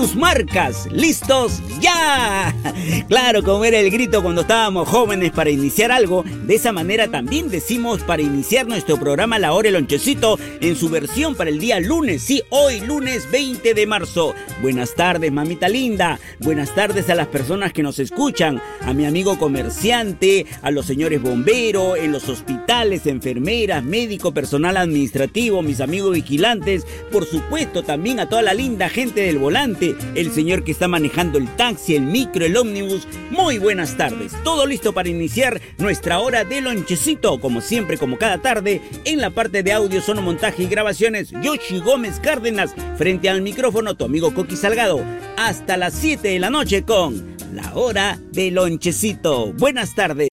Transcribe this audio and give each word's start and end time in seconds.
sus 0.00 0.16
marcas. 0.16 0.88
¿Listos? 0.90 1.60
¡Ya! 1.80 2.54
Claro, 3.08 3.42
como 3.42 3.64
era 3.64 3.78
el 3.78 3.90
grito 3.90 4.22
cuando 4.22 4.42
estábamos 4.42 4.88
jóvenes 4.88 5.32
para 5.32 5.50
iniciar 5.50 5.90
algo, 5.90 6.22
de 6.22 6.54
esa 6.54 6.72
manera 6.72 7.08
también 7.08 7.48
decimos 7.48 8.02
para 8.02 8.22
iniciar 8.22 8.68
nuestro 8.68 8.98
programa 8.98 9.38
La 9.38 9.52
Hora 9.52 9.68
el 9.68 9.74
Lonchecito 9.74 10.38
en 10.60 10.76
su 10.76 10.88
versión 10.90 11.34
para 11.34 11.50
el 11.50 11.58
día 11.58 11.80
lunes. 11.80 12.22
Sí, 12.22 12.42
hoy 12.50 12.80
lunes 12.80 13.28
20 13.30 13.74
de 13.74 13.86
marzo. 13.86 14.34
Buenas 14.62 14.94
tardes, 14.94 15.32
mamita 15.32 15.68
linda. 15.68 16.20
Buenas 16.38 16.74
tardes 16.74 17.10
a 17.10 17.14
las 17.14 17.26
personas 17.28 17.72
que 17.72 17.82
nos 17.82 17.98
escuchan, 17.98 18.60
a 18.82 18.92
mi 18.92 19.06
amigo 19.06 19.38
comerciante, 19.38 20.46
a 20.62 20.70
los 20.70 20.86
señores 20.86 21.20
bomberos, 21.20 21.98
en 21.98 22.12
los 22.12 22.28
hospitales, 22.28 23.06
enfermeras, 23.06 23.82
médico, 23.82 24.32
personal 24.32 24.76
administrativo, 24.76 25.62
mis 25.62 25.80
amigos 25.80 26.14
vigilantes, 26.14 26.86
por 27.10 27.24
supuesto 27.24 27.82
también 27.82 28.20
a 28.20 28.28
toda 28.28 28.42
la 28.42 28.54
linda 28.54 28.88
gente 28.88 29.22
del 29.22 29.38
volante, 29.38 29.96
el 30.14 30.30
señor 30.30 30.64
que 30.64 30.72
está 30.72 30.86
manejando 30.86 31.38
el 31.38 31.48
taxi, 31.56 31.69
el 31.70 32.02
micro, 32.02 32.44
el 32.44 32.56
ómnibus. 32.56 33.06
Muy 33.30 33.58
buenas 33.58 33.96
tardes. 33.96 34.32
Todo 34.44 34.66
listo 34.66 34.92
para 34.92 35.08
iniciar 35.08 35.60
nuestra 35.78 36.18
hora 36.18 36.44
de 36.44 36.60
lonchecito, 36.60 37.40
como 37.40 37.60
siempre, 37.60 37.96
como 37.96 38.18
cada 38.18 38.38
tarde, 38.38 38.82
en 39.04 39.20
la 39.20 39.30
parte 39.30 39.62
de 39.62 39.72
audio, 39.72 40.00
sonomontaje 40.00 40.64
y 40.64 40.66
grabaciones, 40.66 41.30
Yoshi 41.42 41.78
Gómez 41.78 42.18
Cárdenas, 42.20 42.74
frente 42.96 43.28
al 43.28 43.42
micrófono, 43.42 43.94
tu 43.94 44.04
amigo 44.04 44.34
Coqui 44.34 44.56
Salgado, 44.56 45.00
hasta 45.36 45.76
las 45.76 45.94
7 45.94 46.28
de 46.28 46.38
la 46.40 46.50
noche 46.50 46.82
con 46.82 47.36
la 47.54 47.74
hora 47.74 48.18
de 48.32 48.50
lonchecito. 48.50 49.52
Buenas 49.52 49.94
tardes. 49.94 50.29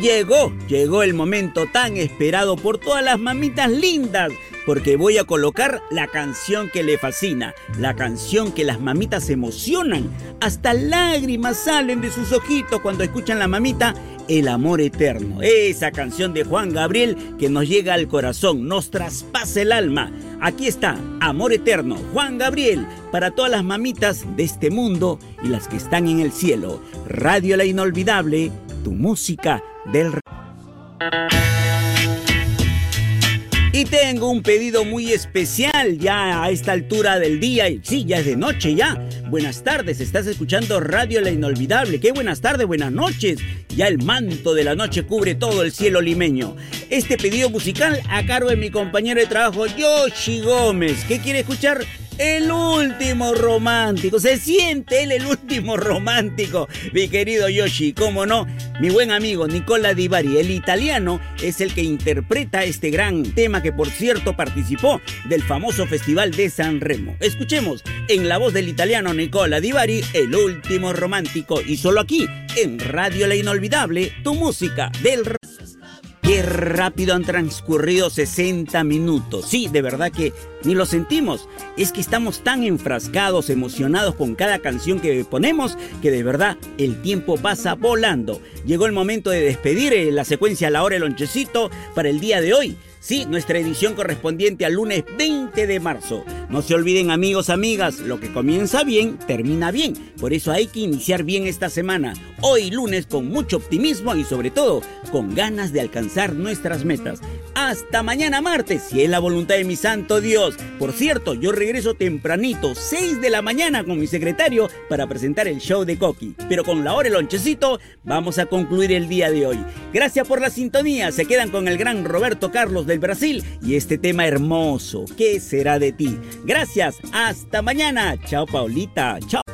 Llegó, 0.00 0.52
llegó 0.66 1.02
el 1.02 1.14
momento 1.14 1.66
tan 1.66 1.96
esperado 1.96 2.56
por 2.56 2.78
todas 2.78 3.04
las 3.04 3.18
mamitas 3.18 3.70
lindas, 3.70 4.32
porque 4.66 4.96
voy 4.96 5.18
a 5.18 5.24
colocar 5.24 5.82
la 5.90 6.06
canción 6.06 6.70
que 6.70 6.82
le 6.82 6.98
fascina, 6.98 7.54
la 7.78 7.94
canción 7.94 8.52
que 8.52 8.64
las 8.64 8.80
mamitas 8.80 9.28
emocionan, 9.30 10.10
hasta 10.40 10.74
lágrimas 10.74 11.58
salen 11.58 12.00
de 12.00 12.10
sus 12.10 12.32
ojitos 12.32 12.80
cuando 12.80 13.04
escuchan 13.04 13.38
la 13.38 13.48
mamita 13.48 13.94
El 14.28 14.48
amor 14.48 14.80
eterno, 14.80 15.42
esa 15.42 15.90
canción 15.90 16.32
de 16.32 16.44
Juan 16.44 16.72
Gabriel 16.72 17.16
que 17.38 17.48
nos 17.48 17.68
llega 17.68 17.94
al 17.94 18.08
corazón, 18.08 18.68
nos 18.68 18.90
traspasa 18.90 19.62
el 19.62 19.72
alma. 19.72 20.12
Aquí 20.40 20.66
está, 20.66 20.96
Amor 21.20 21.52
Eterno, 21.52 21.96
Juan 22.12 22.38
Gabriel, 22.38 22.86
para 23.12 23.32
todas 23.32 23.50
las 23.50 23.64
mamitas 23.64 24.24
de 24.36 24.44
este 24.44 24.70
mundo 24.70 25.18
y 25.42 25.48
las 25.48 25.68
que 25.68 25.76
están 25.76 26.08
en 26.08 26.20
el 26.20 26.32
cielo. 26.32 26.80
Radio 27.06 27.56
La 27.56 27.64
Inolvidable, 27.64 28.50
tu 28.82 28.92
música 28.92 29.62
del... 29.86 30.12
Y 33.72 33.84
tengo 33.84 34.28
un 34.28 34.42
pedido 34.42 34.84
muy 34.84 35.12
especial 35.12 35.96
ya 35.96 36.42
a 36.42 36.50
esta 36.50 36.72
altura 36.72 37.20
del 37.20 37.38
día. 37.38 37.66
Sí, 37.82 38.04
ya 38.04 38.18
es 38.18 38.26
de 38.26 38.36
noche 38.36 38.74
ya. 38.74 39.00
Buenas 39.28 39.62
tardes, 39.62 40.00
estás 40.00 40.26
escuchando 40.26 40.80
Radio 40.80 41.20
La 41.20 41.30
Inolvidable. 41.30 42.00
Qué 42.00 42.10
buenas 42.10 42.40
tardes, 42.40 42.66
buenas 42.66 42.90
noches. 42.90 43.38
Ya 43.76 43.86
el 43.86 44.02
manto 44.02 44.54
de 44.54 44.64
la 44.64 44.74
noche 44.74 45.04
cubre 45.04 45.36
todo 45.36 45.62
el 45.62 45.70
cielo 45.70 46.00
limeño. 46.00 46.56
Este 46.90 47.16
pedido 47.16 47.48
musical 47.48 48.00
a 48.10 48.26
cargo 48.26 48.50
de 48.50 48.56
mi 48.56 48.70
compañero 48.70 49.20
de 49.20 49.28
trabajo 49.28 49.66
Yoshi 49.66 50.40
Gómez. 50.40 51.04
¿Qué 51.06 51.20
quiere 51.20 51.40
escuchar? 51.40 51.84
El 52.22 52.52
último 52.52 53.32
romántico. 53.32 54.20
Se 54.20 54.36
siente 54.36 55.04
él 55.04 55.12
el 55.12 55.24
último 55.24 55.78
romántico. 55.78 56.68
Mi 56.92 57.08
querido 57.08 57.48
Yoshi, 57.48 57.94
cómo 57.94 58.26
no. 58.26 58.46
Mi 58.78 58.90
buen 58.90 59.10
amigo 59.10 59.48
Nicola 59.48 59.94
Divari, 59.94 60.36
el 60.36 60.50
italiano, 60.50 61.18
es 61.42 61.62
el 61.62 61.72
que 61.72 61.82
interpreta 61.82 62.62
este 62.62 62.90
gran 62.90 63.22
tema 63.22 63.62
que 63.62 63.72
por 63.72 63.88
cierto 63.88 64.36
participó 64.36 65.00
del 65.30 65.42
famoso 65.42 65.86
Festival 65.86 66.32
de 66.32 66.50
San 66.50 66.82
Remo. 66.82 67.16
Escuchemos 67.20 67.82
en 68.08 68.28
la 68.28 68.36
voz 68.36 68.52
del 68.52 68.68
italiano 68.68 69.14
Nicola 69.14 69.58
Divari, 69.58 70.04
el 70.12 70.34
último 70.34 70.92
romántico. 70.92 71.62
Y 71.62 71.78
solo 71.78 72.02
aquí, 72.02 72.28
en 72.54 72.78
Radio 72.80 73.28
La 73.28 73.34
Inolvidable, 73.34 74.12
tu 74.22 74.34
música 74.34 74.92
del 75.02 75.24
Qué 76.30 76.42
rápido 76.42 77.16
han 77.16 77.24
transcurrido 77.24 78.08
60 78.08 78.84
minutos. 78.84 79.46
Sí, 79.48 79.66
de 79.66 79.82
verdad 79.82 80.12
que 80.12 80.32
ni 80.62 80.76
lo 80.76 80.86
sentimos. 80.86 81.48
Es 81.76 81.90
que 81.90 82.00
estamos 82.00 82.44
tan 82.44 82.62
enfrascados, 82.62 83.50
emocionados 83.50 84.14
con 84.14 84.36
cada 84.36 84.60
canción 84.60 85.00
que 85.00 85.24
ponemos, 85.24 85.76
que 86.00 86.12
de 86.12 86.22
verdad 86.22 86.56
el 86.78 87.02
tiempo 87.02 87.36
pasa 87.36 87.74
volando. 87.74 88.40
Llegó 88.64 88.86
el 88.86 88.92
momento 88.92 89.30
de 89.30 89.40
despedir 89.40 89.92
eh, 89.92 90.12
la 90.12 90.24
secuencia 90.24 90.70
La 90.70 90.84
Hora 90.84 90.94
del 90.94 91.02
Lonchecito 91.02 91.68
para 91.96 92.10
el 92.10 92.20
día 92.20 92.40
de 92.40 92.54
hoy. 92.54 92.76
Sí, 93.02 93.24
nuestra 93.24 93.58
edición 93.58 93.94
correspondiente 93.94 94.66
al 94.66 94.74
lunes 94.74 95.04
20 95.16 95.66
de 95.66 95.80
marzo. 95.80 96.22
No 96.50 96.60
se 96.60 96.74
olviden 96.74 97.10
amigos, 97.10 97.48
amigas, 97.48 98.00
lo 98.00 98.20
que 98.20 98.30
comienza 98.30 98.84
bien, 98.84 99.18
termina 99.26 99.70
bien. 99.70 99.94
Por 100.20 100.34
eso 100.34 100.52
hay 100.52 100.66
que 100.66 100.80
iniciar 100.80 101.22
bien 101.22 101.46
esta 101.46 101.70
semana. 101.70 102.12
Hoy 102.42 102.70
lunes 102.70 103.06
con 103.06 103.28
mucho 103.28 103.56
optimismo 103.56 104.14
y 104.16 104.24
sobre 104.24 104.50
todo 104.50 104.82
con 105.10 105.34
ganas 105.34 105.72
de 105.72 105.80
alcanzar 105.80 106.34
nuestras 106.34 106.84
metas. 106.84 107.20
Hasta 107.54 108.02
mañana 108.02 108.42
martes, 108.42 108.82
si 108.82 109.02
es 109.02 109.08
la 109.08 109.18
voluntad 109.18 109.54
de 109.54 109.64
mi 109.64 109.76
santo 109.76 110.20
Dios. 110.20 110.56
Por 110.78 110.92
cierto, 110.92 111.32
yo 111.34 111.52
regreso 111.52 111.94
tempranito, 111.94 112.74
6 112.74 113.20
de 113.22 113.30
la 113.30 113.40
mañana 113.40 113.82
con 113.82 113.98
mi 113.98 114.06
secretario 114.06 114.68
para 114.90 115.06
presentar 115.06 115.48
el 115.48 115.58
show 115.58 115.84
de 115.84 115.98
Coqui. 115.98 116.34
Pero 116.48 116.64
con 116.64 116.84
la 116.84 116.92
hora 116.92 117.08
el 117.08 117.14
lonchecito 117.14 117.80
vamos 118.04 118.38
a 118.38 118.46
concluir 118.46 118.92
el 118.92 119.08
día 119.08 119.30
de 119.30 119.46
hoy. 119.46 119.58
Gracias 119.92 120.28
por 120.28 120.40
la 120.40 120.50
sintonía. 120.50 121.12
Se 121.12 121.24
quedan 121.24 121.50
con 121.50 121.66
el 121.66 121.78
gran 121.78 122.04
Roberto 122.04 122.50
Carlos 122.50 122.86
del 122.90 122.98
Brasil 123.00 123.42
y 123.62 123.76
este 123.76 123.98
tema 123.98 124.26
hermoso. 124.26 125.04
¿Qué 125.16 125.40
será 125.40 125.78
de 125.78 125.92
ti? 125.92 126.18
Gracias. 126.44 126.96
Hasta 127.12 127.62
mañana. 127.62 128.16
Chao, 128.26 128.46
Paulita. 128.46 129.18
Chao. 129.26 129.49